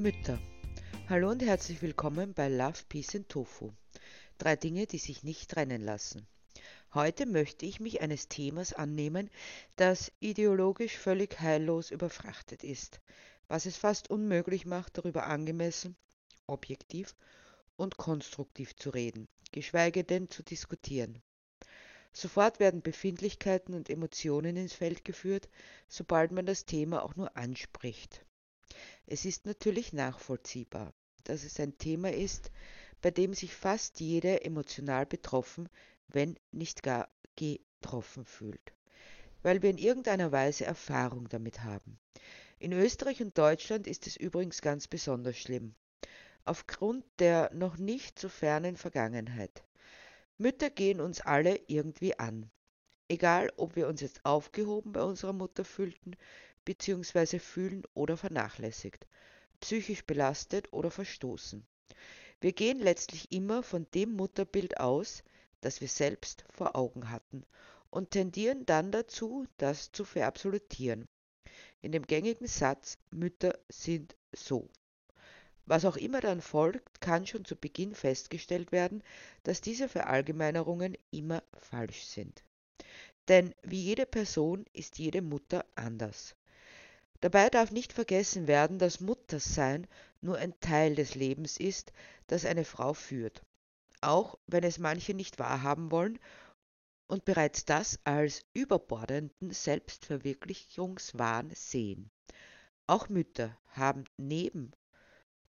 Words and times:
Mütter. 0.00 0.38
Hallo 1.10 1.28
und 1.28 1.42
herzlich 1.42 1.82
willkommen 1.82 2.32
bei 2.32 2.48
Love, 2.48 2.78
Peace 2.88 3.16
and 3.16 3.28
Tofu. 3.28 3.70
Drei 4.38 4.56
Dinge, 4.56 4.86
die 4.86 4.96
sich 4.96 5.24
nicht 5.24 5.50
trennen 5.50 5.82
lassen. 5.82 6.26
Heute 6.94 7.26
möchte 7.26 7.66
ich 7.66 7.80
mich 7.80 8.00
eines 8.00 8.26
Themas 8.26 8.72
annehmen, 8.72 9.28
das 9.76 10.10
ideologisch 10.18 10.96
völlig 10.96 11.38
heillos 11.38 11.90
überfrachtet 11.90 12.64
ist, 12.64 13.02
was 13.46 13.66
es 13.66 13.76
fast 13.76 14.08
unmöglich 14.08 14.64
macht, 14.64 14.96
darüber 14.96 15.26
angemessen, 15.26 15.96
objektiv 16.46 17.14
und 17.76 17.98
konstruktiv 17.98 18.74
zu 18.76 18.88
reden, 18.88 19.28
geschweige 19.52 20.02
denn 20.02 20.30
zu 20.30 20.42
diskutieren. 20.42 21.20
Sofort 22.14 22.58
werden 22.58 22.80
Befindlichkeiten 22.80 23.74
und 23.74 23.90
Emotionen 23.90 24.56
ins 24.56 24.72
Feld 24.72 25.04
geführt, 25.04 25.50
sobald 25.88 26.32
man 26.32 26.46
das 26.46 26.64
Thema 26.64 27.04
auch 27.04 27.16
nur 27.16 27.36
anspricht. 27.36 28.24
Es 29.12 29.24
ist 29.24 29.44
natürlich 29.44 29.92
nachvollziehbar, 29.92 30.94
dass 31.24 31.42
es 31.42 31.58
ein 31.58 31.76
Thema 31.78 32.12
ist, 32.12 32.52
bei 33.02 33.10
dem 33.10 33.34
sich 33.34 33.52
fast 33.52 33.98
jeder 33.98 34.44
emotional 34.44 35.04
betroffen, 35.04 35.68
wenn 36.06 36.38
nicht 36.52 36.84
gar 36.84 37.08
getroffen 37.34 38.24
fühlt, 38.24 38.72
weil 39.42 39.62
wir 39.62 39.70
in 39.70 39.78
irgendeiner 39.78 40.30
Weise 40.30 40.64
Erfahrung 40.64 41.28
damit 41.28 41.64
haben. 41.64 41.98
In 42.60 42.72
Österreich 42.72 43.20
und 43.20 43.36
Deutschland 43.36 43.88
ist 43.88 44.06
es 44.06 44.16
übrigens 44.16 44.62
ganz 44.62 44.86
besonders 44.86 45.36
schlimm, 45.36 45.74
aufgrund 46.44 47.04
der 47.18 47.52
noch 47.52 47.78
nicht 47.78 48.16
so 48.16 48.28
fernen 48.28 48.76
Vergangenheit. 48.76 49.64
Mütter 50.38 50.70
gehen 50.70 51.00
uns 51.00 51.20
alle 51.20 51.58
irgendwie 51.66 52.16
an. 52.16 52.48
Egal, 53.08 53.52
ob 53.56 53.74
wir 53.74 53.88
uns 53.88 54.02
jetzt 54.02 54.24
aufgehoben 54.24 54.92
bei 54.92 55.02
unserer 55.02 55.32
Mutter 55.32 55.64
fühlten, 55.64 56.14
bzw. 56.64 57.38
fühlen 57.38 57.82
oder 57.94 58.16
vernachlässigt, 58.16 59.06
psychisch 59.60 60.04
belastet 60.04 60.72
oder 60.72 60.90
verstoßen. 60.90 61.66
Wir 62.40 62.52
gehen 62.52 62.78
letztlich 62.78 63.32
immer 63.32 63.62
von 63.62 63.86
dem 63.94 64.12
Mutterbild 64.12 64.80
aus, 64.80 65.22
das 65.60 65.80
wir 65.80 65.88
selbst 65.88 66.44
vor 66.50 66.76
Augen 66.76 67.10
hatten 67.10 67.44
und 67.90 68.12
tendieren 68.12 68.64
dann 68.66 68.92
dazu, 68.92 69.46
das 69.58 69.92
zu 69.92 70.04
verabsolutieren. 70.04 71.08
In 71.82 71.92
dem 71.92 72.06
gängigen 72.06 72.46
Satz 72.46 72.98
Mütter 73.10 73.58
sind 73.68 74.16
so. 74.32 74.68
Was 75.66 75.84
auch 75.84 75.96
immer 75.96 76.20
dann 76.20 76.40
folgt, 76.40 77.00
kann 77.00 77.26
schon 77.26 77.44
zu 77.44 77.56
Beginn 77.56 77.94
festgestellt 77.94 78.72
werden, 78.72 79.02
dass 79.42 79.60
diese 79.60 79.88
Verallgemeinerungen 79.88 80.96
immer 81.10 81.42
falsch 81.52 82.04
sind. 82.04 82.42
Denn 83.28 83.54
wie 83.62 83.80
jede 83.80 84.06
Person 84.06 84.64
ist 84.72 84.98
jede 84.98 85.22
Mutter 85.22 85.64
anders. 85.74 86.34
Dabei 87.20 87.50
darf 87.50 87.70
nicht 87.70 87.92
vergessen 87.92 88.46
werden, 88.46 88.78
dass 88.78 89.00
Muttersein 89.00 89.86
nur 90.22 90.38
ein 90.38 90.58
Teil 90.60 90.94
des 90.94 91.14
Lebens 91.14 91.58
ist, 91.58 91.92
das 92.26 92.46
eine 92.46 92.64
Frau 92.64 92.94
führt, 92.94 93.42
auch 94.00 94.38
wenn 94.46 94.64
es 94.64 94.78
manche 94.78 95.12
nicht 95.12 95.38
wahrhaben 95.38 95.90
wollen 95.90 96.18
und 97.06 97.24
bereits 97.24 97.64
das 97.64 97.98
als 98.04 98.42
überbordenden 98.54 99.50
Selbstverwirklichungswahn 99.50 101.50
sehen. 101.54 102.10
Auch 102.86 103.08
Mütter 103.08 103.56
haben 103.68 104.04
neben 104.16 104.72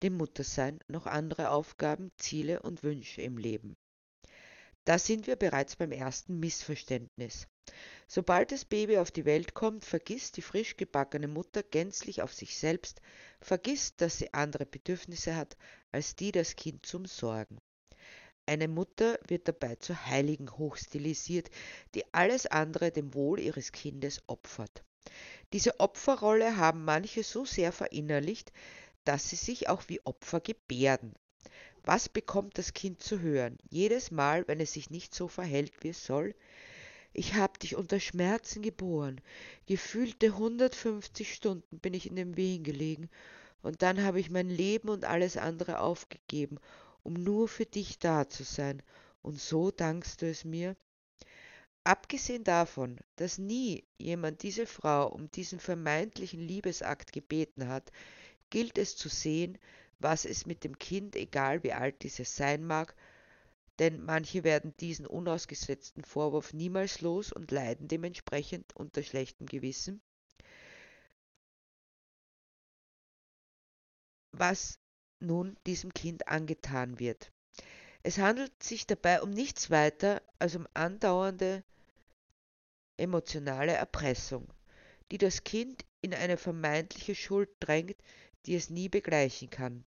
dem 0.02 0.16
Muttersein 0.16 0.80
noch 0.88 1.06
andere 1.06 1.50
Aufgaben, 1.50 2.12
Ziele 2.18 2.62
und 2.62 2.82
Wünsche 2.82 3.22
im 3.22 3.38
Leben. 3.38 3.76
Da 4.84 4.98
sind 4.98 5.26
wir 5.26 5.36
bereits 5.36 5.76
beim 5.76 5.90
ersten 5.90 6.38
Missverständnis. 6.38 7.48
Sobald 8.08 8.52
das 8.52 8.64
Baby 8.64 8.98
auf 8.98 9.10
die 9.10 9.24
Welt 9.24 9.54
kommt, 9.54 9.84
vergisst 9.84 10.36
die 10.36 10.42
frisch 10.42 10.76
gebackene 10.76 11.26
Mutter 11.26 11.62
gänzlich 11.62 12.22
auf 12.22 12.32
sich 12.32 12.56
selbst, 12.56 13.00
vergisst, 13.40 14.00
dass 14.00 14.18
sie 14.18 14.32
andere 14.32 14.66
Bedürfnisse 14.66 15.34
hat 15.34 15.56
als 15.90 16.14
die 16.14 16.30
das 16.30 16.54
Kind 16.54 16.86
zum 16.86 17.06
Sorgen. 17.06 17.58
Eine 18.46 18.68
Mutter 18.68 19.18
wird 19.26 19.48
dabei 19.48 19.74
zur 19.74 20.06
Heiligen 20.06 20.56
hochstilisiert, 20.56 21.50
die 21.96 22.04
alles 22.14 22.46
andere 22.46 22.92
dem 22.92 23.12
Wohl 23.12 23.40
ihres 23.40 23.72
Kindes 23.72 24.22
opfert. 24.28 24.84
Diese 25.52 25.80
Opferrolle 25.80 26.56
haben 26.56 26.84
manche 26.84 27.24
so 27.24 27.44
sehr 27.44 27.72
verinnerlicht, 27.72 28.52
dass 29.04 29.28
sie 29.28 29.36
sich 29.36 29.68
auch 29.68 29.82
wie 29.88 30.04
Opfer 30.06 30.40
gebärden. 30.40 31.14
Was 31.82 32.08
bekommt 32.08 32.58
das 32.58 32.72
Kind 32.72 33.02
zu 33.02 33.20
hören? 33.20 33.58
Jedes 33.68 34.10
Mal, 34.10 34.46
wenn 34.46 34.60
es 34.60 34.72
sich 34.72 34.90
nicht 34.90 35.14
so 35.14 35.28
verhält, 35.28 35.72
wie 35.82 35.90
es 35.90 36.04
soll, 36.04 36.34
ich 37.16 37.34
hab 37.34 37.58
dich 37.58 37.76
unter 37.76 37.98
Schmerzen 37.98 38.60
geboren. 38.60 39.22
Gefühlte 39.66 40.26
150 40.26 41.32
Stunden 41.32 41.78
bin 41.78 41.94
ich 41.94 42.06
in 42.06 42.16
den 42.16 42.36
Wehen 42.36 42.62
gelegen 42.62 43.08
und 43.62 43.80
dann 43.80 44.02
habe 44.02 44.20
ich 44.20 44.30
mein 44.30 44.50
Leben 44.50 44.90
und 44.90 45.06
alles 45.06 45.38
andere 45.38 45.80
aufgegeben, 45.80 46.58
um 47.02 47.14
nur 47.14 47.48
für 47.48 47.64
dich 47.64 47.98
da 47.98 48.28
zu 48.28 48.44
sein. 48.44 48.82
Und 49.22 49.40
so 49.40 49.70
dankst 49.70 50.20
du 50.20 50.28
es 50.28 50.44
mir? 50.44 50.76
Abgesehen 51.84 52.44
davon, 52.44 52.98
dass 53.16 53.38
nie 53.38 53.84
jemand 53.96 54.42
diese 54.42 54.66
Frau 54.66 55.08
um 55.08 55.30
diesen 55.30 55.58
vermeintlichen 55.58 56.40
Liebesakt 56.40 57.12
gebeten 57.12 57.68
hat, 57.68 57.92
gilt 58.50 58.76
es 58.76 58.94
zu 58.94 59.08
sehen, 59.08 59.56
was 59.98 60.26
es 60.26 60.44
mit 60.44 60.64
dem 60.64 60.78
Kind, 60.78 61.16
egal 61.16 61.62
wie 61.62 61.72
alt 61.72 62.02
dieses 62.02 62.36
sein 62.36 62.66
mag, 62.66 62.94
denn 63.78 64.02
manche 64.02 64.44
werden 64.44 64.76
diesen 64.78 65.06
unausgesetzten 65.06 66.04
Vorwurf 66.04 66.52
niemals 66.52 67.00
los 67.00 67.32
und 67.32 67.50
leiden 67.50 67.88
dementsprechend 67.88 68.74
unter 68.74 69.02
schlechtem 69.02 69.46
Gewissen. 69.46 70.02
Was 74.32 74.78
nun 75.20 75.56
diesem 75.66 75.92
Kind 75.92 76.28
angetan 76.28 76.98
wird. 76.98 77.32
Es 78.02 78.18
handelt 78.18 78.62
sich 78.62 78.86
dabei 78.86 79.22
um 79.22 79.30
nichts 79.30 79.70
weiter 79.70 80.22
als 80.38 80.54
um 80.54 80.66
andauernde 80.74 81.64
emotionale 82.98 83.72
Erpressung, 83.72 84.46
die 85.10 85.18
das 85.18 85.44
Kind 85.44 85.84
in 86.00 86.14
eine 86.14 86.36
vermeintliche 86.36 87.14
Schuld 87.14 87.50
drängt, 87.60 87.96
die 88.46 88.54
es 88.54 88.70
nie 88.70 88.88
begleichen 88.88 89.50
kann. 89.50 89.84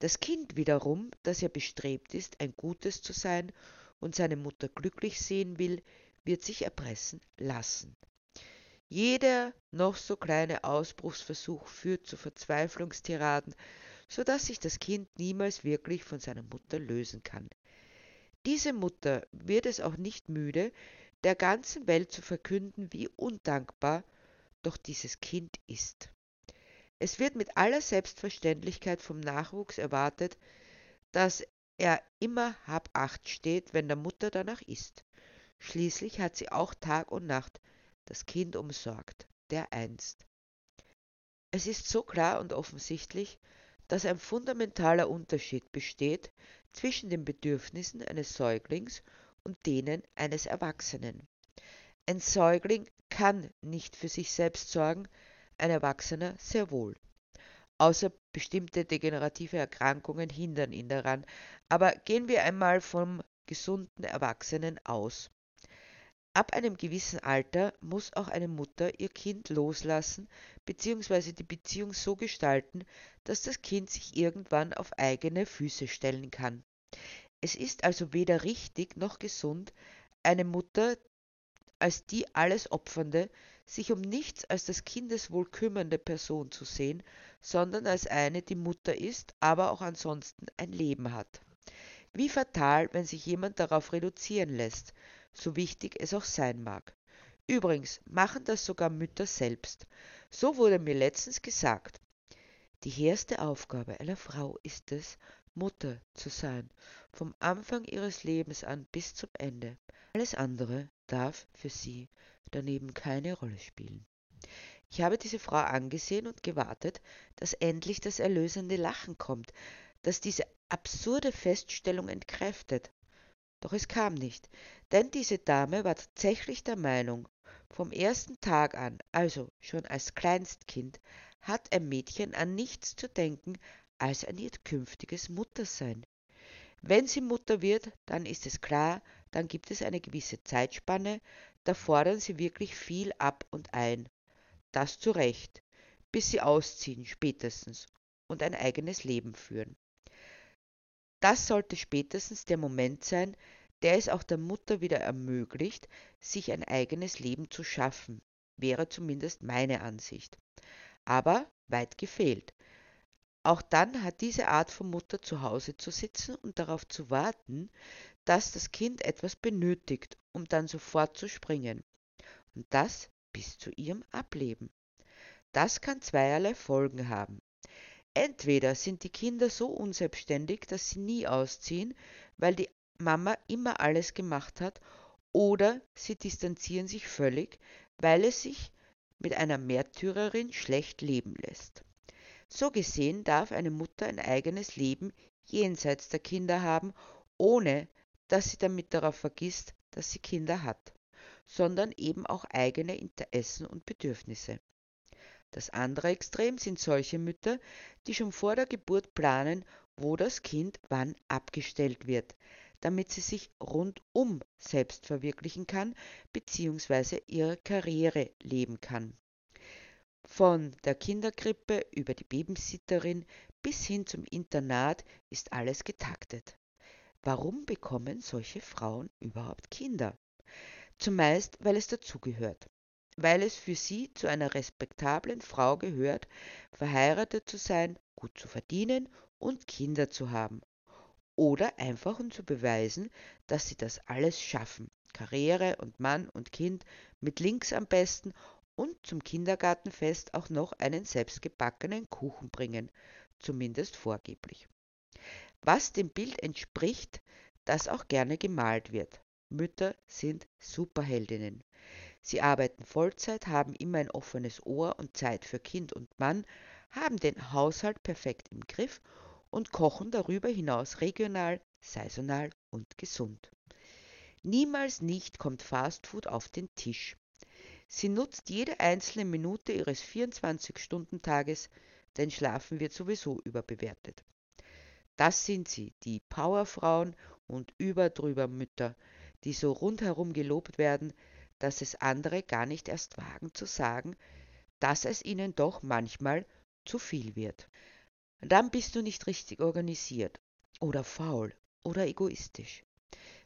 Das 0.00 0.18
Kind 0.18 0.56
wiederum, 0.56 1.10
das 1.22 1.42
ja 1.42 1.48
bestrebt 1.48 2.14
ist, 2.14 2.40
ein 2.40 2.54
Gutes 2.56 3.02
zu 3.02 3.12
sein 3.12 3.52
und 4.00 4.14
seine 4.14 4.36
Mutter 4.36 4.68
glücklich 4.68 5.20
sehen 5.20 5.58
will, 5.58 5.82
wird 6.24 6.42
sich 6.42 6.62
erpressen 6.64 7.20
lassen. 7.36 7.94
Jeder 8.88 9.52
noch 9.70 9.96
so 9.96 10.16
kleine 10.16 10.64
Ausbruchsversuch 10.64 11.66
führt 11.68 12.06
zu 12.06 12.16
Verzweiflungstiraden, 12.16 13.54
so 14.08 14.24
dass 14.24 14.46
sich 14.46 14.58
das 14.58 14.78
Kind 14.78 15.06
niemals 15.18 15.64
wirklich 15.64 16.02
von 16.02 16.18
seiner 16.18 16.42
Mutter 16.42 16.78
lösen 16.78 17.22
kann. 17.22 17.48
Diese 18.46 18.72
Mutter 18.72 19.26
wird 19.32 19.66
es 19.66 19.80
auch 19.80 19.98
nicht 19.98 20.30
müde, 20.30 20.72
der 21.24 21.34
ganzen 21.34 21.86
Welt 21.86 22.10
zu 22.10 22.22
verkünden, 22.22 22.90
wie 22.90 23.08
undankbar 23.08 24.02
doch 24.62 24.78
dieses 24.78 25.20
Kind 25.20 25.56
ist. 25.66 26.10
Es 27.02 27.18
wird 27.18 27.34
mit 27.34 27.56
aller 27.56 27.80
Selbstverständlichkeit 27.80 29.00
vom 29.00 29.20
Nachwuchs 29.20 29.78
erwartet, 29.78 30.36
dass 31.12 31.42
er 31.78 32.02
immer 32.18 32.54
hab 32.66 32.90
acht 32.92 33.26
steht, 33.26 33.72
wenn 33.72 33.88
der 33.88 33.96
Mutter 33.96 34.30
danach 34.30 34.60
ist. 34.60 35.02
Schließlich 35.58 36.20
hat 36.20 36.36
sie 36.36 36.52
auch 36.52 36.74
Tag 36.74 37.10
und 37.10 37.26
Nacht 37.26 37.58
das 38.04 38.26
Kind 38.26 38.54
umsorgt, 38.54 39.26
der 39.48 39.72
einst. 39.72 40.26
Es 41.50 41.66
ist 41.66 41.88
so 41.88 42.02
klar 42.02 42.38
und 42.38 42.52
offensichtlich, 42.52 43.38
dass 43.88 44.04
ein 44.04 44.18
fundamentaler 44.18 45.08
Unterschied 45.08 45.72
besteht 45.72 46.30
zwischen 46.72 47.08
den 47.08 47.24
Bedürfnissen 47.24 48.02
eines 48.02 48.34
Säuglings 48.34 49.02
und 49.42 49.56
denen 49.64 50.02
eines 50.16 50.44
Erwachsenen. 50.44 51.26
Ein 52.06 52.20
Säugling 52.20 52.88
kann 53.08 53.50
nicht 53.62 53.96
für 53.96 54.08
sich 54.08 54.32
selbst 54.32 54.70
sorgen, 54.70 55.08
ein 55.60 55.70
Erwachsener 55.70 56.34
sehr 56.38 56.70
wohl. 56.70 56.96
Außer 57.78 58.12
bestimmte 58.32 58.84
degenerative 58.84 59.56
Erkrankungen 59.56 60.28
hindern 60.28 60.72
ihn 60.72 60.88
daran. 60.88 61.24
Aber 61.68 61.92
gehen 62.04 62.28
wir 62.28 62.44
einmal 62.44 62.80
vom 62.80 63.22
gesunden 63.46 64.04
Erwachsenen 64.04 64.78
aus. 64.84 65.30
Ab 66.32 66.52
einem 66.52 66.76
gewissen 66.76 67.18
Alter 67.18 67.74
muss 67.80 68.12
auch 68.12 68.28
eine 68.28 68.46
Mutter 68.46 69.00
ihr 69.00 69.08
Kind 69.08 69.48
loslassen 69.48 70.28
bzw. 70.64 71.32
die 71.32 71.42
Beziehung 71.42 71.92
so 71.92 72.14
gestalten, 72.14 72.84
dass 73.24 73.42
das 73.42 73.62
Kind 73.62 73.90
sich 73.90 74.16
irgendwann 74.16 74.72
auf 74.72 74.92
eigene 74.92 75.44
Füße 75.44 75.88
stellen 75.88 76.30
kann. 76.30 76.62
Es 77.40 77.56
ist 77.56 77.82
also 77.82 78.12
weder 78.12 78.44
richtig 78.44 78.96
noch 78.96 79.18
gesund, 79.18 79.72
eine 80.22 80.44
Mutter 80.44 80.96
als 81.80 82.06
die 82.06 82.32
alles 82.34 82.70
Opfernde, 82.70 83.28
sich 83.70 83.92
um 83.92 84.00
nichts 84.00 84.44
als 84.46 84.64
das 84.64 84.84
Kindeswohl 84.84 85.44
kümmernde 85.46 85.98
Person 85.98 86.50
zu 86.50 86.64
sehen, 86.64 87.04
sondern 87.40 87.86
als 87.86 88.08
eine, 88.08 88.42
die 88.42 88.56
Mutter 88.56 88.98
ist, 88.98 89.32
aber 89.38 89.70
auch 89.70 89.80
ansonsten 89.80 90.46
ein 90.56 90.72
Leben 90.72 91.12
hat. 91.12 91.40
Wie 92.12 92.28
fatal, 92.28 92.88
wenn 92.92 93.04
sich 93.04 93.24
jemand 93.24 93.60
darauf 93.60 93.92
reduzieren 93.92 94.50
lässt, 94.56 94.92
so 95.32 95.54
wichtig 95.54 95.94
es 96.00 96.12
auch 96.14 96.24
sein 96.24 96.64
mag. 96.64 96.92
Übrigens 97.46 98.00
machen 98.06 98.42
das 98.42 98.64
sogar 98.64 98.90
Mütter 98.90 99.26
selbst. 99.26 99.86
So 100.30 100.56
wurde 100.56 100.80
mir 100.80 100.94
letztens 100.94 101.40
gesagt. 101.40 102.00
Die 102.82 103.04
erste 103.04 103.40
Aufgabe 103.40 104.00
einer 104.00 104.16
Frau 104.16 104.58
ist 104.64 104.90
es, 104.90 105.16
Mutter 105.54 106.00
zu 106.14 106.28
sein, 106.28 106.70
vom 107.12 107.34
Anfang 107.38 107.84
ihres 107.84 108.24
Lebens 108.24 108.64
an 108.64 108.86
bis 108.90 109.14
zum 109.14 109.30
Ende. 109.38 109.76
Alles 110.14 110.34
andere 110.34 110.88
darf 111.12 111.46
für 111.54 111.70
sie 111.70 112.08
daneben 112.50 112.94
keine 112.94 113.34
Rolle 113.34 113.58
spielen. 113.58 114.06
Ich 114.90 115.02
habe 115.02 115.18
diese 115.18 115.38
Frau 115.38 115.56
angesehen 115.56 116.26
und 116.26 116.42
gewartet, 116.42 117.00
dass 117.36 117.52
endlich 117.52 118.00
das 118.00 118.18
erlösende 118.18 118.76
Lachen 118.76 119.18
kommt, 119.18 119.52
das 120.02 120.20
diese 120.20 120.44
absurde 120.68 121.30
Feststellung 121.30 122.08
entkräftet. 122.08 122.90
Doch 123.60 123.72
es 123.72 123.88
kam 123.88 124.14
nicht, 124.14 124.48
denn 124.90 125.10
diese 125.10 125.38
Dame 125.38 125.84
war 125.84 125.94
tatsächlich 125.94 126.64
der 126.64 126.76
Meinung, 126.76 127.28
vom 127.70 127.92
ersten 127.92 128.40
Tag 128.40 128.74
an, 128.74 128.98
also 129.12 129.48
schon 129.60 129.86
als 129.86 130.14
Kleinstkind, 130.14 131.00
hat 131.42 131.72
ein 131.72 131.88
Mädchen 131.88 132.34
an 132.34 132.54
nichts 132.54 132.96
zu 132.96 133.08
denken 133.08 133.58
als 133.98 134.24
an 134.24 134.38
ihr 134.38 134.50
künftiges 134.64 135.28
Muttersein. 135.28 136.04
Wenn 136.82 137.06
sie 137.06 137.20
Mutter 137.20 137.62
wird, 137.62 137.92
dann 138.06 138.24
ist 138.26 138.46
es 138.46 138.60
klar, 138.60 139.02
dann 139.30 139.48
gibt 139.48 139.70
es 139.70 139.82
eine 139.82 140.00
gewisse 140.00 140.42
Zeitspanne, 140.42 141.20
da 141.64 141.74
fordern 141.74 142.20
sie 142.20 142.38
wirklich 142.38 142.74
viel 142.74 143.12
ab 143.18 143.44
und 143.50 143.74
ein. 143.74 144.08
Das 144.72 144.98
zu 144.98 145.10
Recht, 145.10 145.62
bis 146.12 146.30
sie 146.30 146.40
ausziehen 146.40 147.06
spätestens 147.06 147.86
und 148.26 148.42
ein 148.42 148.54
eigenes 148.54 149.04
Leben 149.04 149.34
führen. 149.34 149.76
Das 151.20 151.46
sollte 151.46 151.76
spätestens 151.76 152.44
der 152.44 152.56
Moment 152.56 153.04
sein, 153.04 153.36
der 153.82 153.96
es 153.96 154.08
auch 154.08 154.22
der 154.22 154.38
Mutter 154.38 154.80
wieder 154.80 154.98
ermöglicht, 154.98 155.88
sich 156.20 156.52
ein 156.52 156.64
eigenes 156.64 157.18
Leben 157.18 157.50
zu 157.50 157.64
schaffen, 157.64 158.20
wäre 158.56 158.88
zumindest 158.88 159.42
meine 159.42 159.80
Ansicht. 159.80 160.38
Aber 161.04 161.46
weit 161.68 161.98
gefehlt. 161.98 162.54
Auch 163.42 163.62
dann 163.62 164.02
hat 164.02 164.20
diese 164.20 164.48
Art 164.48 164.70
von 164.70 164.90
Mutter 164.90 165.22
zu 165.22 165.40
Hause 165.40 165.76
zu 165.76 165.90
sitzen 165.90 166.34
und 166.36 166.58
darauf 166.58 166.86
zu 166.86 167.08
warten, 167.08 167.70
dass 168.30 168.52
das 168.52 168.70
Kind 168.70 169.04
etwas 169.04 169.34
benötigt, 169.34 170.16
um 170.30 170.44
dann 170.44 170.68
sofort 170.68 171.16
zu 171.16 171.28
springen. 171.28 171.82
Und 172.54 172.64
das 172.70 173.10
bis 173.32 173.58
zu 173.58 173.72
ihrem 173.72 174.04
Ableben. 174.12 174.70
Das 175.50 175.80
kann 175.80 176.00
zweierlei 176.00 176.54
Folgen 176.54 177.08
haben. 177.08 177.42
Entweder 178.14 178.76
sind 178.76 179.02
die 179.02 179.10
Kinder 179.10 179.50
so 179.50 179.66
unselbstständig, 179.66 180.60
dass 180.68 180.90
sie 180.90 181.00
nie 181.00 181.26
ausziehen, 181.26 181.92
weil 182.36 182.54
die 182.54 182.68
Mama 182.98 183.36
immer 183.48 183.80
alles 183.80 184.14
gemacht 184.14 184.60
hat, 184.60 184.80
oder 185.32 185.80
sie 185.96 186.14
distanzieren 186.14 186.86
sich 186.86 187.08
völlig, 187.08 187.58
weil 187.98 188.24
es 188.24 188.42
sich 188.42 188.70
mit 189.18 189.34
einer 189.34 189.58
Märtyrerin 189.58 190.52
schlecht 190.52 191.02
leben 191.02 191.34
lässt. 191.34 191.82
So 192.48 192.70
gesehen 192.70 193.24
darf 193.24 193.50
eine 193.50 193.72
Mutter 193.72 194.06
ein 194.06 194.20
eigenes 194.20 194.76
Leben 194.76 195.12
jenseits 195.46 196.10
der 196.10 196.20
Kinder 196.20 196.62
haben, 196.62 196.94
ohne 197.36 197.88
dass 198.30 198.48
sie 198.48 198.58
damit 198.58 198.94
darauf 198.94 199.16
vergisst, 199.16 199.74
dass 199.90 200.12
sie 200.12 200.20
Kinder 200.20 200.62
hat, 200.62 200.92
sondern 201.46 201.92
eben 201.96 202.26
auch 202.26 202.44
eigene 202.44 202.96
Interessen 202.96 203.66
und 203.66 203.84
Bedürfnisse. 203.84 204.60
Das 205.50 205.70
andere 205.70 206.10
Extrem 206.10 206.56
sind 206.56 206.78
solche 206.78 207.18
Mütter, 207.18 207.58
die 208.06 208.14
schon 208.14 208.30
vor 208.30 208.54
der 208.54 208.66
Geburt 208.66 209.14
planen, 209.14 209.64
wo 209.96 210.14
das 210.14 210.42
Kind 210.42 210.78
wann 210.88 211.16
abgestellt 211.26 212.06
wird, 212.06 212.36
damit 212.80 213.10
sie 213.10 213.20
sich 213.20 213.50
rundum 213.60 214.42
selbst 214.58 215.06
verwirklichen 215.06 215.66
kann 215.66 215.96
bzw. 216.32 217.22
ihre 217.26 217.56
Karriere 217.56 218.30
leben 218.42 218.80
kann. 218.80 219.12
Von 220.24 220.76
der 220.84 220.94
Kinderkrippe 220.94 221.84
über 221.90 222.14
die 222.14 222.22
Babysitterin 222.22 223.26
bis 223.60 223.84
hin 223.84 224.06
zum 224.06 224.24
Internat 224.30 225.04
ist 225.30 225.52
alles 225.52 225.82
getaktet. 225.82 226.56
Warum 227.22 227.66
bekommen 227.66 228.22
solche 228.22 228.62
Frauen 228.62 229.10
überhaupt 229.20 229.70
Kinder? 229.70 230.16
Zumeist, 230.98 231.58
weil 231.60 231.76
es 231.76 231.86
dazugehört, 231.86 232.70
weil 233.18 233.42
es 233.42 233.56
für 233.56 233.74
sie 233.74 234.10
zu 234.14 234.26
einer 234.26 234.54
respektablen 234.54 235.42
Frau 235.42 235.76
gehört, 235.76 236.26
verheiratet 236.72 237.46
zu 237.46 237.58
sein, 237.58 237.98
gut 238.16 238.38
zu 238.38 238.48
verdienen 238.48 239.06
und 239.38 239.66
Kinder 239.66 240.08
zu 240.08 240.30
haben. 240.30 240.62
Oder 241.36 241.78
einfach 241.78 242.20
um 242.20 242.30
zu 242.30 242.42
beweisen, 242.42 243.10
dass 243.46 243.68
sie 243.68 243.76
das 243.76 244.00
alles 244.06 244.40
schaffen. 244.40 244.90
Karriere 245.12 245.76
und 245.76 246.00
Mann 246.00 246.26
und 246.30 246.52
Kind 246.52 246.86
mit 247.20 247.38
links 247.38 247.74
am 247.74 247.86
besten 247.86 248.32
und 248.76 248.96
zum 249.06 249.22
Kindergartenfest 249.22 250.32
auch 250.32 250.48
noch 250.48 250.72
einen 250.72 251.04
selbstgebackenen 251.04 252.08
Kuchen 252.08 252.48
bringen, 252.48 252.90
zumindest 253.40 253.96
vorgeblich. 253.96 254.68
Was 255.62 255.92
dem 255.92 256.08
Bild 256.08 256.42
entspricht, 256.42 257.20
das 257.64 257.86
auch 257.86 258.08
gerne 258.08 258.38
gemalt 258.38 258.92
wird. 258.92 259.20
Mütter 259.50 259.94
sind 260.06 260.46
Superheldinnen. 260.58 261.62
Sie 262.22 262.40
arbeiten 262.40 262.84
Vollzeit, 262.84 263.46
haben 263.46 263.74
immer 263.74 263.98
ein 263.98 264.10
offenes 264.10 264.64
Ohr 264.64 264.98
und 264.98 265.16
Zeit 265.16 265.44
für 265.44 265.58
Kind 265.58 265.92
und 265.92 266.18
Mann, 266.18 266.46
haben 266.90 267.18
den 267.18 267.52
Haushalt 267.52 268.02
perfekt 268.02 268.48
im 268.50 268.60
Griff 268.60 269.02
und 269.50 269.70
kochen 269.70 270.10
darüber 270.10 270.48
hinaus 270.48 271.00
regional, 271.00 271.60
saisonal 271.80 272.50
und 272.70 272.96
gesund. 272.96 273.50
Niemals 274.42 275.02
nicht 275.02 275.38
kommt 275.38 275.62
Fastfood 275.62 276.26
auf 276.26 276.48
den 276.48 276.74
Tisch. 276.74 277.16
Sie 277.86 278.08
nutzt 278.08 278.48
jede 278.48 278.80
einzelne 278.80 279.26
Minute 279.26 279.72
ihres 279.72 280.02
24-Stunden-Tages, 280.02 281.68
denn 282.16 282.30
Schlafen 282.30 282.80
wird 282.80 282.92
sowieso 282.92 283.40
überbewertet. 283.44 284.24
Das 285.16 285.44
sind 285.44 285.68
sie, 285.68 285.92
die 286.02 286.20
Powerfrauen 286.28 287.14
und 287.46 287.74
überdrüber 287.78 288.48
Mütter, 288.48 288.96
die 289.44 289.52
so 289.52 289.72
rundherum 289.72 290.32
gelobt 290.32 290.78
werden, 290.78 291.12
dass 291.58 291.82
es 291.82 291.94
andere 291.96 292.42
gar 292.42 292.66
nicht 292.66 292.88
erst 292.88 293.18
wagen 293.18 293.54
zu 293.54 293.66
sagen, 293.66 294.16
dass 294.78 295.04
es 295.04 295.24
ihnen 295.24 295.54
doch 295.54 295.82
manchmal 295.82 296.46
zu 296.84 296.98
viel 296.98 297.36
wird. 297.36 297.68
Dann 298.40 298.70
bist 298.70 298.96
du 298.96 299.02
nicht 299.02 299.26
richtig 299.26 299.60
organisiert 299.60 300.40
oder 300.80 301.04
faul 301.04 301.54
oder 301.82 302.06
egoistisch. 302.06 302.84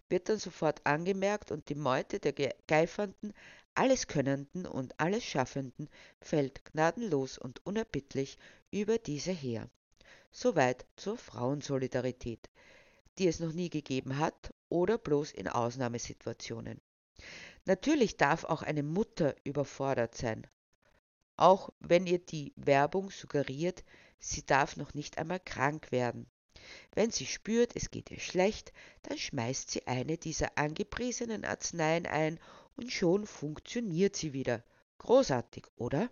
Wird 0.08 0.28
dann 0.28 0.38
sofort 0.38 0.86
angemerkt 0.86 1.50
und 1.50 1.68
die 1.68 1.74
Meute 1.74 2.20
der 2.20 2.32
Geifernden 2.66 3.32
Alleskönnenden 3.76 4.66
und 4.66 5.00
Allesschaffenden 5.00 5.88
fällt 6.20 6.64
gnadenlos 6.64 7.38
und 7.38 7.66
unerbittlich 7.66 8.38
über 8.70 8.98
diese 8.98 9.32
her. 9.32 9.68
Soweit 10.36 10.84
zur 10.96 11.16
Frauensolidarität, 11.16 12.50
die 13.18 13.28
es 13.28 13.38
noch 13.38 13.52
nie 13.52 13.70
gegeben 13.70 14.18
hat 14.18 14.52
oder 14.68 14.98
bloß 14.98 15.30
in 15.30 15.46
Ausnahmesituationen. 15.46 16.80
Natürlich 17.66 18.16
darf 18.16 18.42
auch 18.42 18.62
eine 18.62 18.82
Mutter 18.82 19.36
überfordert 19.44 20.16
sein, 20.16 20.44
auch 21.36 21.70
wenn 21.78 22.08
ihr 22.08 22.18
die 22.18 22.52
Werbung 22.56 23.10
suggeriert, 23.10 23.84
sie 24.18 24.44
darf 24.44 24.76
noch 24.76 24.92
nicht 24.92 25.18
einmal 25.18 25.38
krank 25.38 25.92
werden. 25.92 26.28
Wenn 26.92 27.12
sie 27.12 27.26
spürt, 27.26 27.76
es 27.76 27.92
geht 27.92 28.10
ihr 28.10 28.18
schlecht, 28.18 28.72
dann 29.04 29.18
schmeißt 29.18 29.70
sie 29.70 29.86
eine 29.86 30.18
dieser 30.18 30.58
angepriesenen 30.58 31.44
Arzneien 31.44 32.06
ein 32.06 32.40
und 32.74 32.90
schon 32.92 33.24
funktioniert 33.24 34.16
sie 34.16 34.32
wieder. 34.32 34.64
Großartig, 34.98 35.66
oder? 35.76 36.10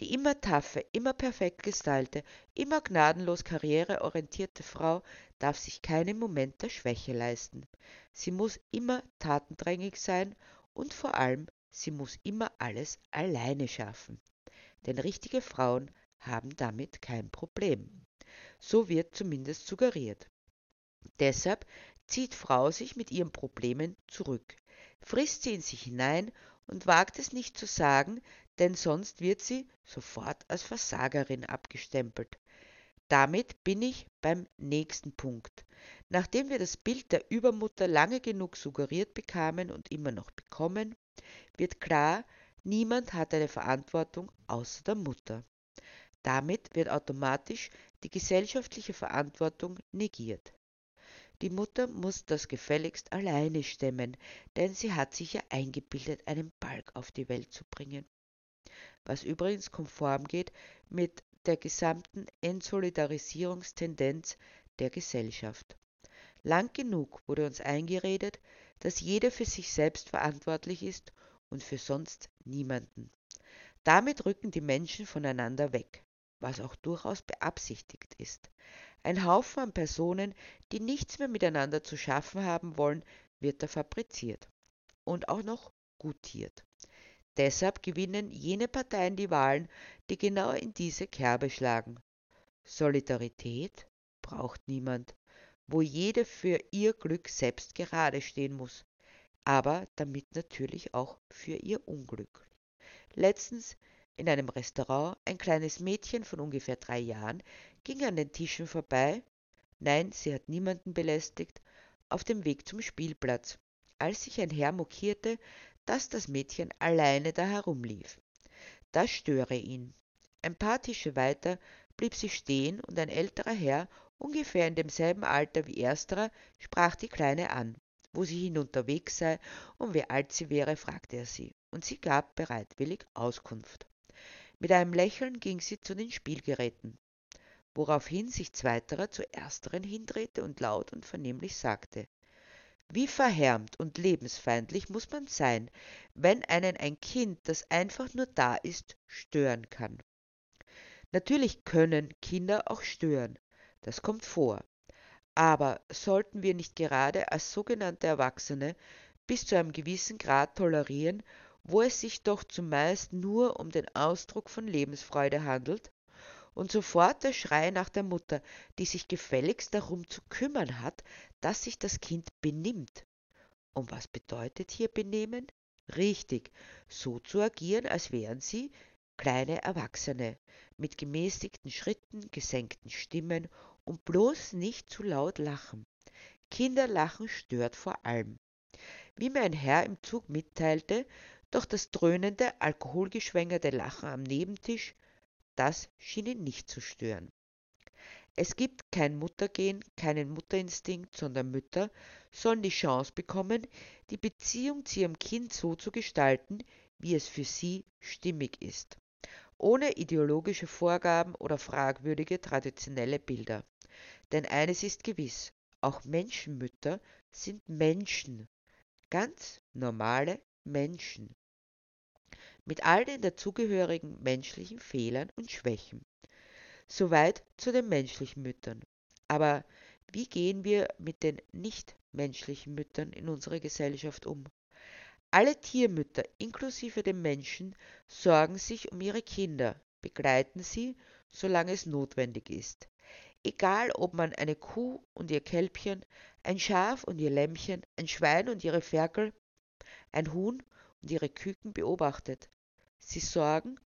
Die 0.00 0.12
immer 0.14 0.40
taffe, 0.40 0.84
immer 0.92 1.12
perfekt 1.12 1.64
gestylte, 1.64 2.22
immer 2.54 2.80
gnadenlos 2.80 3.42
karriereorientierte 3.42 4.62
Frau 4.62 5.02
darf 5.40 5.58
sich 5.58 5.82
keinen 5.82 6.18
Moment 6.20 6.62
der 6.62 6.68
Schwäche 6.68 7.12
leisten. 7.12 7.66
Sie 8.12 8.30
muss 8.30 8.60
immer 8.70 9.02
tatendrängig 9.18 9.96
sein 9.96 10.36
und 10.72 10.94
vor 10.94 11.16
allem, 11.16 11.48
sie 11.70 11.90
muss 11.90 12.16
immer 12.22 12.52
alles 12.58 13.00
alleine 13.10 13.66
schaffen. 13.66 14.20
Denn 14.86 14.98
richtige 14.98 15.40
Frauen 15.40 15.90
haben 16.20 16.54
damit 16.56 17.02
kein 17.02 17.30
Problem. 17.30 18.06
So 18.60 18.88
wird 18.88 19.16
zumindest 19.16 19.66
suggeriert. 19.66 20.28
Deshalb 21.18 21.66
zieht 22.06 22.34
Frau 22.34 22.70
sich 22.70 22.94
mit 22.94 23.10
ihren 23.10 23.32
Problemen 23.32 23.96
zurück, 24.06 24.56
frisst 25.00 25.42
sie 25.42 25.54
in 25.54 25.60
sich 25.60 25.82
hinein 25.82 26.30
und 26.66 26.86
wagt 26.86 27.18
es 27.18 27.32
nicht 27.32 27.58
zu 27.58 27.66
sagen, 27.66 28.20
denn 28.58 28.74
sonst 28.74 29.20
wird 29.20 29.40
sie 29.40 29.66
sofort 29.84 30.44
als 30.48 30.62
Versagerin 30.62 31.44
abgestempelt. 31.44 32.38
Damit 33.08 33.64
bin 33.64 33.80
ich 33.82 34.06
beim 34.20 34.46
nächsten 34.58 35.12
Punkt. 35.12 35.64
Nachdem 36.10 36.50
wir 36.50 36.58
das 36.58 36.76
Bild 36.76 37.10
der 37.12 37.30
Übermutter 37.30 37.88
lange 37.88 38.20
genug 38.20 38.56
suggeriert 38.56 39.14
bekamen 39.14 39.70
und 39.70 39.90
immer 39.90 40.12
noch 40.12 40.30
bekommen, 40.30 40.94
wird 41.56 41.80
klar, 41.80 42.24
niemand 42.64 43.14
hat 43.14 43.32
eine 43.32 43.48
Verantwortung 43.48 44.30
außer 44.46 44.82
der 44.82 44.94
Mutter. 44.94 45.44
Damit 46.22 46.74
wird 46.74 46.88
automatisch 46.88 47.70
die 48.02 48.10
gesellschaftliche 48.10 48.92
Verantwortung 48.92 49.78
negiert. 49.92 50.52
Die 51.40 51.50
Mutter 51.50 51.86
muss 51.86 52.26
das 52.26 52.48
gefälligst 52.48 53.12
alleine 53.12 53.62
stemmen, 53.62 54.16
denn 54.56 54.74
sie 54.74 54.92
hat 54.92 55.14
sich 55.14 55.34
ja 55.34 55.42
eingebildet, 55.50 56.26
einen 56.26 56.52
Balk 56.58 56.90
auf 56.94 57.12
die 57.12 57.28
Welt 57.28 57.52
zu 57.52 57.64
bringen. 57.70 58.04
Was 59.04 59.22
übrigens 59.24 59.70
konform 59.70 60.24
geht 60.24 60.52
mit 60.88 61.22
der 61.46 61.56
gesamten 61.56 62.26
Entsolidarisierungstendenz 62.40 64.36
der 64.78 64.90
Gesellschaft. 64.90 65.76
Lang 66.42 66.72
genug 66.72 67.20
wurde 67.26 67.46
uns 67.46 67.60
eingeredet, 67.60 68.38
dass 68.80 69.00
jeder 69.00 69.30
für 69.30 69.44
sich 69.44 69.72
selbst 69.72 70.10
verantwortlich 70.10 70.82
ist 70.82 71.12
und 71.48 71.62
für 71.62 71.78
sonst 71.78 72.28
niemanden. 72.44 73.10
Damit 73.84 74.26
rücken 74.26 74.50
die 74.50 74.60
Menschen 74.60 75.06
voneinander 75.06 75.72
weg, 75.72 76.04
was 76.40 76.60
auch 76.60 76.76
durchaus 76.76 77.22
beabsichtigt 77.22 78.14
ist. 78.18 78.50
Ein 79.02 79.24
Haufen 79.24 79.62
an 79.62 79.72
Personen, 79.72 80.34
die 80.72 80.80
nichts 80.80 81.18
mehr 81.18 81.28
miteinander 81.28 81.82
zu 81.82 81.96
schaffen 81.96 82.44
haben 82.44 82.76
wollen, 82.76 83.04
wird 83.40 83.62
da 83.62 83.68
fabriziert 83.68 84.48
und 85.04 85.28
auch 85.28 85.42
noch 85.42 85.72
gutiert. 85.98 86.64
Deshalb 87.38 87.84
gewinnen 87.84 88.32
jene 88.32 88.66
Parteien 88.66 89.14
die 89.14 89.30
Wahlen, 89.30 89.68
die 90.10 90.18
genau 90.18 90.50
in 90.50 90.74
diese 90.74 91.06
Kerbe 91.06 91.48
schlagen. 91.48 91.96
Solidarität 92.64 93.86
braucht 94.22 94.60
niemand, 94.66 95.14
wo 95.68 95.80
jede 95.80 96.24
für 96.24 96.58
ihr 96.72 96.92
Glück 96.94 97.28
selbst 97.28 97.76
gerade 97.76 98.20
stehen 98.20 98.54
muss, 98.54 98.84
aber 99.44 99.86
damit 99.94 100.34
natürlich 100.34 100.92
auch 100.94 101.20
für 101.30 101.54
ihr 101.54 101.86
Unglück. 101.86 102.44
Letztens 103.14 103.76
in 104.16 104.28
einem 104.28 104.48
Restaurant 104.48 105.16
ein 105.24 105.38
kleines 105.38 105.78
Mädchen 105.78 106.24
von 106.24 106.40
ungefähr 106.40 106.76
drei 106.76 106.98
Jahren 106.98 107.42
ging 107.84 108.04
an 108.04 108.16
den 108.16 108.32
Tischen 108.32 108.66
vorbei, 108.66 109.22
nein, 109.78 110.10
sie 110.10 110.34
hat 110.34 110.48
niemanden 110.48 110.92
belästigt, 110.92 111.62
auf 112.08 112.24
dem 112.24 112.44
Weg 112.44 112.66
zum 112.66 112.82
Spielplatz, 112.82 113.58
als 113.98 114.24
sich 114.24 114.40
ein 114.40 114.50
Herr 114.50 114.72
mokierte, 114.72 115.38
dass 115.88 116.10
das 116.10 116.28
Mädchen 116.28 116.68
alleine 116.78 117.32
da 117.32 117.46
herumlief. 117.46 118.20
Das 118.92 119.10
störe 119.10 119.54
ihn. 119.54 119.94
Ein 120.42 120.54
paar 120.54 120.82
Tische 120.82 121.16
weiter 121.16 121.58
blieb 121.96 122.14
sie 122.14 122.28
stehen 122.28 122.80
und 122.80 122.98
ein 122.98 123.08
älterer 123.08 123.52
Herr, 123.52 123.88
ungefähr 124.18 124.68
in 124.68 124.74
demselben 124.74 125.24
Alter 125.24 125.66
wie 125.66 125.80
ersterer, 125.80 126.30
sprach 126.58 126.94
die 126.94 127.08
Kleine 127.08 127.50
an. 127.50 127.74
Wo 128.12 128.24
sie 128.24 128.44
hinunterwegs 128.44 129.16
sei 129.16 129.38
und 129.78 129.94
wie 129.94 130.04
alt 130.04 130.32
sie 130.32 130.50
wäre, 130.50 130.76
fragte 130.76 131.16
er 131.16 131.26
sie, 131.26 131.54
und 131.70 131.86
sie 131.86 131.98
gab 131.98 132.34
bereitwillig 132.36 133.06
Auskunft. 133.14 133.86
Mit 134.58 134.72
einem 134.72 134.92
Lächeln 134.92 135.40
ging 135.40 135.60
sie 135.60 135.80
zu 135.80 135.94
den 135.94 136.10
Spielgeräten, 136.10 136.98
woraufhin 137.74 138.28
sich 138.28 138.52
zweiterer 138.52 139.10
zu 139.10 139.22
ersteren 139.32 139.84
hindrehte 139.84 140.42
und 140.42 140.60
laut 140.60 140.92
und 140.92 141.06
vernehmlich 141.06 141.56
sagte 141.56 142.06
wie 142.90 143.06
verhärmt 143.06 143.78
und 143.78 143.98
lebensfeindlich 143.98 144.88
muss 144.88 145.10
man 145.10 145.26
sein, 145.26 145.70
wenn 146.14 146.44
einen 146.44 146.76
ein 146.76 147.00
Kind, 147.00 147.38
das 147.44 147.70
einfach 147.70 148.14
nur 148.14 148.26
da 148.26 148.56
ist, 148.56 148.96
stören 149.06 149.68
kann. 149.68 149.98
Natürlich 151.12 151.64
können 151.64 152.12
Kinder 152.20 152.70
auch 152.70 152.82
stören, 152.82 153.38
das 153.82 154.02
kommt 154.02 154.24
vor. 154.24 154.64
Aber 155.34 155.80
sollten 155.90 156.42
wir 156.42 156.54
nicht 156.54 156.76
gerade 156.76 157.30
als 157.30 157.52
sogenannte 157.52 158.06
Erwachsene 158.06 158.74
bis 159.26 159.46
zu 159.46 159.56
einem 159.56 159.72
gewissen 159.72 160.18
Grad 160.18 160.56
tolerieren, 160.56 161.22
wo 161.62 161.82
es 161.82 162.00
sich 162.00 162.22
doch 162.22 162.42
zumeist 162.42 163.12
nur 163.12 163.60
um 163.60 163.70
den 163.70 163.86
Ausdruck 163.94 164.48
von 164.50 164.66
Lebensfreude 164.66 165.44
handelt, 165.44 165.92
und 166.54 166.72
sofort 166.72 167.22
der 167.22 167.32
Schrei 167.32 167.70
nach 167.70 167.88
der 167.88 168.02
Mutter, 168.02 168.42
die 168.80 168.84
sich 168.84 169.06
gefälligst 169.06 169.74
darum 169.74 170.08
zu 170.08 170.20
kümmern 170.28 170.80
hat, 170.82 171.04
dass 171.40 171.64
sich 171.64 171.78
das 171.78 172.00
Kind 172.00 172.28
benimmt. 172.40 173.06
Und 173.74 173.90
was 173.90 174.08
bedeutet 174.08 174.70
hier 174.70 174.88
benehmen? 174.88 175.46
Richtig, 175.96 176.50
so 176.88 177.18
zu 177.18 177.40
agieren, 177.40 177.86
als 177.86 178.12
wären 178.12 178.40
sie 178.40 178.70
kleine 179.16 179.62
Erwachsene, 179.62 180.38
mit 180.76 180.98
gemäßigten 180.98 181.70
Schritten, 181.70 182.30
gesenkten 182.30 182.90
Stimmen 182.90 183.48
und 183.84 184.04
bloß 184.04 184.52
nicht 184.52 184.90
zu 184.90 185.02
laut 185.02 185.38
lachen. 185.38 185.86
Kinderlachen 186.50 187.28
stört 187.28 187.74
vor 187.74 188.04
allem. 188.06 188.38
Wie 189.16 189.30
mir 189.30 189.42
ein 189.42 189.52
Herr 189.52 189.84
im 189.84 190.02
Zug 190.02 190.28
mitteilte, 190.28 191.06
doch 191.50 191.64
das 191.64 191.90
dröhnende, 191.90 192.60
alkoholgeschwängerte 192.60 193.70
Lachen 193.70 194.08
am 194.08 194.22
Nebentisch 194.22 194.94
das 195.58 195.88
schien 195.98 196.26
ihn 196.26 196.44
nicht 196.44 196.70
zu 196.70 196.80
stören. 196.80 197.32
Es 198.40 198.54
gibt 198.54 198.92
kein 198.92 199.18
Muttergehen, 199.18 199.84
keinen 199.96 200.30
Mutterinstinkt, 200.30 201.16
sondern 201.16 201.50
Mütter 201.50 201.90
sollen 202.30 202.62
die 202.62 202.68
Chance 202.68 203.10
bekommen, 203.12 203.66
die 204.10 204.16
Beziehung 204.16 204.84
zu 204.84 205.00
ihrem 205.00 205.18
Kind 205.18 205.52
so 205.52 205.74
zu 205.74 205.90
gestalten, 205.90 206.60
wie 207.00 207.16
es 207.16 207.26
für 207.26 207.42
sie 207.42 207.84
stimmig 207.98 208.62
ist, 208.62 208.96
ohne 209.56 209.90
ideologische 209.94 210.68
Vorgaben 210.68 211.34
oder 211.34 211.58
fragwürdige 211.58 212.40
traditionelle 212.40 213.18
Bilder. 213.18 213.64
Denn 214.30 214.46
eines 214.46 214.84
ist 214.84 215.02
gewiss, 215.02 215.52
auch 215.80 216.04
Menschenmütter 216.04 217.00
sind 217.32 217.68
Menschen, 217.68 218.46
ganz 219.10 219.60
normale 219.72 220.40
Menschen 220.62 221.34
mit 222.64 222.84
all 222.84 223.04
den 223.04 223.20
dazugehörigen 223.20 224.22
menschlichen 224.22 224.78
Fehlern 224.78 225.28
und 225.34 225.50
Schwächen. 225.50 226.04
Soweit 226.88 227.44
zu 227.56 227.70
den 227.70 227.88
menschlichen 227.88 228.42
Müttern. 228.42 228.82
Aber 229.28 229.64
wie 230.10 230.26
gehen 230.26 230.64
wir 230.64 230.88
mit 230.98 231.22
den 231.22 231.40
nichtmenschlichen 231.52 232.74
Müttern 232.74 233.12
in 233.12 233.28
unserer 233.28 233.60
Gesellschaft 233.60 234.24
um? 234.26 234.44
Alle 235.30 235.60
Tiermütter, 235.60 236.24
inklusive 236.38 237.02
den 237.02 237.20
Menschen, 237.20 237.76
sorgen 238.06 238.56
sich 238.56 238.90
um 238.90 239.00
ihre 239.02 239.20
Kinder, 239.20 239.78
begleiten 240.00 240.62
sie, 240.62 240.96
solange 241.30 241.72
es 241.72 241.84
notwendig 241.84 242.48
ist. 242.48 242.88
Egal, 243.44 243.90
ob 243.92 244.14
man 244.14 244.32
eine 244.34 244.56
Kuh 244.56 245.04
und 245.12 245.30
ihr 245.30 245.42
Kälbchen, 245.42 246.04
ein 246.42 246.58
Schaf 246.58 247.04
und 247.04 247.18
ihr 247.18 247.30
Lämmchen, 247.30 247.82
ein 247.96 248.08
Schwein 248.08 248.48
und 248.48 248.64
ihre 248.64 248.80
Ferkel, 248.80 249.34
ein 250.10 250.32
Huhn 250.32 250.62
und 251.02 251.10
ihre 251.10 251.28
Küken 251.28 251.74
beobachtet. 251.74 252.48
Sie 252.98 253.20
sorgen 253.20 253.78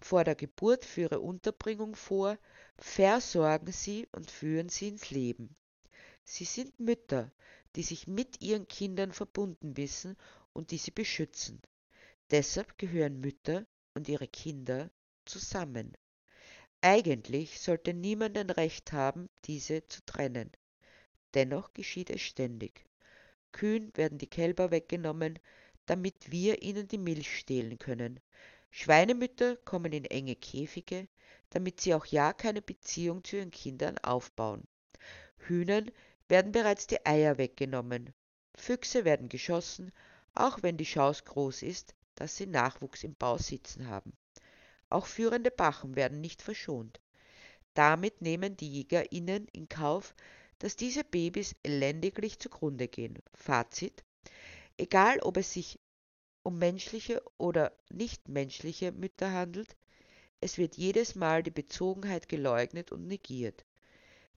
vor 0.00 0.24
der 0.24 0.34
Geburt 0.34 0.84
für 0.84 1.02
ihre 1.02 1.20
Unterbringung 1.20 1.94
vor, 1.94 2.38
versorgen 2.78 3.72
sie 3.72 4.06
und 4.12 4.30
führen 4.30 4.68
sie 4.68 4.88
ins 4.88 5.10
Leben. 5.10 5.56
Sie 6.24 6.44
sind 6.44 6.78
Mütter, 6.78 7.32
die 7.76 7.82
sich 7.82 8.06
mit 8.06 8.40
ihren 8.40 8.68
Kindern 8.68 9.12
verbunden 9.12 9.76
wissen 9.76 10.16
und 10.52 10.70
die 10.70 10.78
sie 10.78 10.90
beschützen. 10.90 11.60
Deshalb 12.30 12.76
gehören 12.78 13.20
Mütter 13.20 13.66
und 13.94 14.08
ihre 14.08 14.28
Kinder 14.28 14.90
zusammen. 15.24 15.96
Eigentlich 16.80 17.60
sollte 17.60 17.94
niemand 17.94 18.38
ein 18.38 18.50
Recht 18.50 18.92
haben, 18.92 19.28
diese 19.44 19.86
zu 19.88 20.04
trennen. 20.04 20.50
Dennoch 21.34 21.72
geschieht 21.74 22.10
es 22.10 22.20
ständig. 22.20 22.84
Kühen 23.52 23.90
werden 23.94 24.18
die 24.18 24.28
Kälber 24.28 24.70
weggenommen, 24.70 25.38
damit 25.86 26.30
wir 26.30 26.62
ihnen 26.62 26.86
die 26.86 26.98
Milch 26.98 27.38
stehlen 27.38 27.78
können. 27.78 28.20
Schweinemütter 28.70 29.56
kommen 29.56 29.92
in 29.92 30.04
enge 30.04 30.36
Käfige, 30.36 31.08
damit 31.50 31.80
sie 31.80 31.94
auch 31.94 32.06
ja 32.06 32.32
keine 32.32 32.62
Beziehung 32.62 33.24
zu 33.24 33.36
ihren 33.36 33.50
Kindern 33.50 33.98
aufbauen. 33.98 34.64
Hühnern 35.38 35.90
werden 36.28 36.52
bereits 36.52 36.86
die 36.86 37.04
Eier 37.06 37.38
weggenommen. 37.38 38.12
Füchse 38.54 39.04
werden 39.04 39.28
geschossen, 39.28 39.92
auch 40.34 40.62
wenn 40.62 40.76
die 40.76 40.84
Chance 40.84 41.24
groß 41.24 41.62
ist, 41.62 41.94
dass 42.14 42.36
sie 42.36 42.46
Nachwuchs 42.46 43.04
im 43.04 43.14
Bau 43.14 43.38
sitzen 43.38 43.88
haben. 43.88 44.12
Auch 44.90 45.06
führende 45.06 45.50
Bachen 45.50 45.96
werden 45.96 46.20
nicht 46.20 46.42
verschont. 46.42 47.00
Damit 47.74 48.22
nehmen 48.22 48.56
die 48.56 48.72
JägerInnen 48.72 49.46
in 49.52 49.68
Kauf, 49.68 50.14
dass 50.58 50.76
diese 50.76 51.04
Babys 51.04 51.54
elendiglich 51.62 52.38
zugrunde 52.38 52.88
gehen. 52.88 53.18
Fazit: 53.34 54.02
Egal, 54.76 55.20
ob 55.20 55.36
es 55.36 55.52
sich 55.52 55.78
um 56.48 56.58
menschliche 56.58 57.22
oder 57.36 57.76
nichtmenschliche 57.90 58.90
Mütter 58.90 59.32
handelt, 59.32 59.76
es 60.40 60.56
wird 60.56 60.78
jedes 60.78 61.14
Mal 61.14 61.42
die 61.42 61.50
Bezogenheit 61.50 62.26
geleugnet 62.26 62.90
und 62.90 63.06
negiert. 63.06 63.66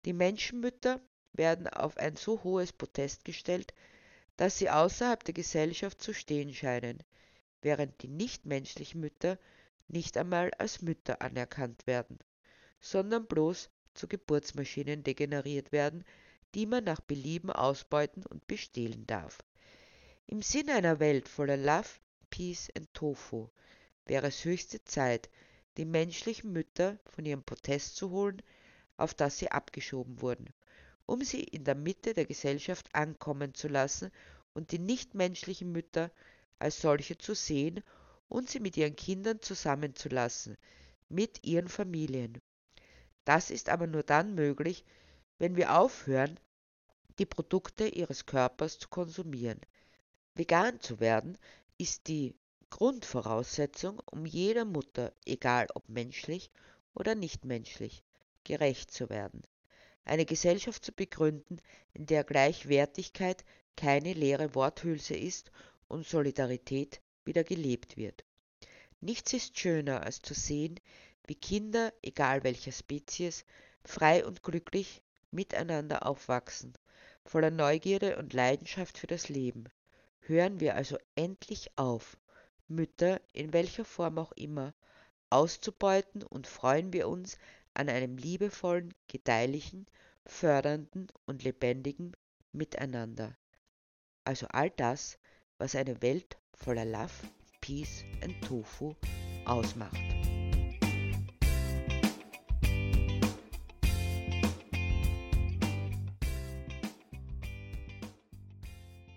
Die 0.03 0.11
Menschenmütter 0.11 0.99
werden 1.31 1.69
auf 1.69 1.95
ein 1.95 2.17
so 2.17 2.43
hohes 2.43 2.73
Protest 2.73 3.23
gestellt, 3.23 3.73
dass 4.35 4.57
sie 4.57 4.69
außerhalb 4.69 5.23
der 5.23 5.33
Gesellschaft 5.33 6.01
zu 6.01 6.13
stehen 6.13 6.53
scheinen, 6.53 7.01
während 7.61 8.03
die 8.03 8.09
nichtmenschlichen 8.09 8.99
Mütter 8.99 9.39
nicht 9.87 10.17
einmal 10.17 10.51
als 10.57 10.81
Mütter 10.81 11.21
anerkannt 11.21 11.87
werden, 11.87 12.19
sondern 12.81 13.25
bloß 13.25 13.69
zu 13.93 14.09
Geburtsmaschinen 14.09 15.05
degeneriert 15.05 15.71
werden, 15.71 16.03
die 16.55 16.65
man 16.65 16.83
nach 16.83 16.99
Belieben 16.99 17.51
ausbeuten 17.51 18.25
und 18.25 18.47
bestehlen 18.47 19.07
darf. 19.07 19.37
Im 20.27 20.41
Sinne 20.41 20.75
einer 20.75 20.99
Welt 20.99 21.27
voller 21.27 21.57
Love, 21.57 22.00
Peace 22.31 22.71
and 22.75 22.91
Tofu 22.93 23.49
wäre 24.05 24.27
es 24.27 24.43
höchste 24.45 24.83
Zeit, 24.83 25.29
die 25.77 25.85
menschlichen 25.85 26.51
Mütter 26.51 26.97
von 27.05 27.25
ihrem 27.25 27.43
Protest 27.43 27.95
zu 27.95 28.09
holen, 28.09 28.41
auf 28.97 29.13
das 29.13 29.37
sie 29.37 29.51
abgeschoben 29.51 30.21
wurden, 30.21 30.49
um 31.05 31.23
sie 31.23 31.43
in 31.43 31.63
der 31.63 31.75
Mitte 31.75 32.13
der 32.13 32.25
Gesellschaft 32.25 32.93
ankommen 32.95 33.53
zu 33.53 33.67
lassen 33.67 34.11
und 34.53 34.71
die 34.71 34.79
nichtmenschlichen 34.79 35.71
Mütter 35.71 36.09
als 36.57 36.81
solche 36.81 37.17
zu 37.17 37.35
sehen 37.35 37.83
und 38.29 38.49
sie 38.49 38.59
mit 38.59 38.77
ihren 38.77 38.95
Kindern 38.95 39.41
zusammenzulassen, 39.41 40.57
mit 41.09 41.45
ihren 41.45 41.67
Familien. 41.67 42.41
Das 43.25 43.51
ist 43.51 43.69
aber 43.69 43.87
nur 43.87 44.03
dann 44.03 44.35
möglich, 44.35 44.85
wenn 45.37 45.55
wir 45.55 45.77
aufhören, 45.77 46.39
die 47.19 47.25
Produkte 47.25 47.87
ihres 47.87 48.25
Körpers 48.25 48.79
zu 48.79 48.87
konsumieren. 48.87 49.59
Vegan 50.35 50.79
zu 50.79 50.99
werden 50.99 51.37
ist 51.81 52.07
die 52.07 52.35
Grundvoraussetzung, 52.69 53.99
um 54.05 54.27
jeder 54.27 54.65
Mutter, 54.65 55.15
egal 55.25 55.65
ob 55.73 55.89
menschlich 55.89 56.51
oder 56.93 57.15
nicht 57.15 57.43
menschlich, 57.43 58.03
gerecht 58.43 58.91
zu 58.91 59.09
werden. 59.09 59.41
Eine 60.05 60.27
Gesellschaft 60.27 60.85
zu 60.85 60.91
begründen, 60.91 61.57
in 61.93 62.05
der 62.05 62.23
Gleichwertigkeit 62.23 63.43
keine 63.75 64.13
leere 64.13 64.53
Worthülse 64.53 65.15
ist 65.15 65.49
und 65.87 66.05
Solidarität 66.05 67.01
wieder 67.25 67.43
gelebt 67.43 67.97
wird. 67.97 68.25
Nichts 68.99 69.33
ist 69.33 69.57
schöner, 69.57 70.03
als 70.03 70.21
zu 70.21 70.35
sehen, 70.35 70.79
wie 71.25 71.33
Kinder, 71.33 71.91
egal 72.03 72.43
welcher 72.43 72.73
Spezies, 72.73 73.43
frei 73.83 74.23
und 74.23 74.43
glücklich 74.43 75.01
miteinander 75.31 76.05
aufwachsen, 76.05 76.73
voller 77.25 77.49
Neugierde 77.49 78.17
und 78.17 78.33
Leidenschaft 78.33 78.99
für 78.99 79.07
das 79.07 79.29
Leben. 79.29 79.65
Hören 80.21 80.59
wir 80.59 80.75
also 80.75 80.97
endlich 81.15 81.77
auf, 81.77 82.17
Mütter, 82.67 83.21
in 83.33 83.53
welcher 83.53 83.85
Form 83.85 84.17
auch 84.17 84.31
immer, 84.33 84.73
auszubeuten 85.29 86.23
und 86.23 86.47
freuen 86.47 86.93
wir 86.93 87.07
uns 87.07 87.37
an 87.73 87.89
einem 87.89 88.17
liebevollen, 88.17 88.93
gedeihlichen, 89.07 89.87
fördernden 90.25 91.07
und 91.25 91.43
lebendigen 91.43 92.15
Miteinander. 92.51 93.37
Also 94.23 94.47
all 94.49 94.69
das, 94.69 95.17
was 95.57 95.75
eine 95.75 96.01
Welt 96.01 96.37
voller 96.53 96.85
Love, 96.85 97.13
Peace 97.59 98.03
und 98.23 98.41
Tofu 98.41 98.95
ausmacht. 99.45 100.20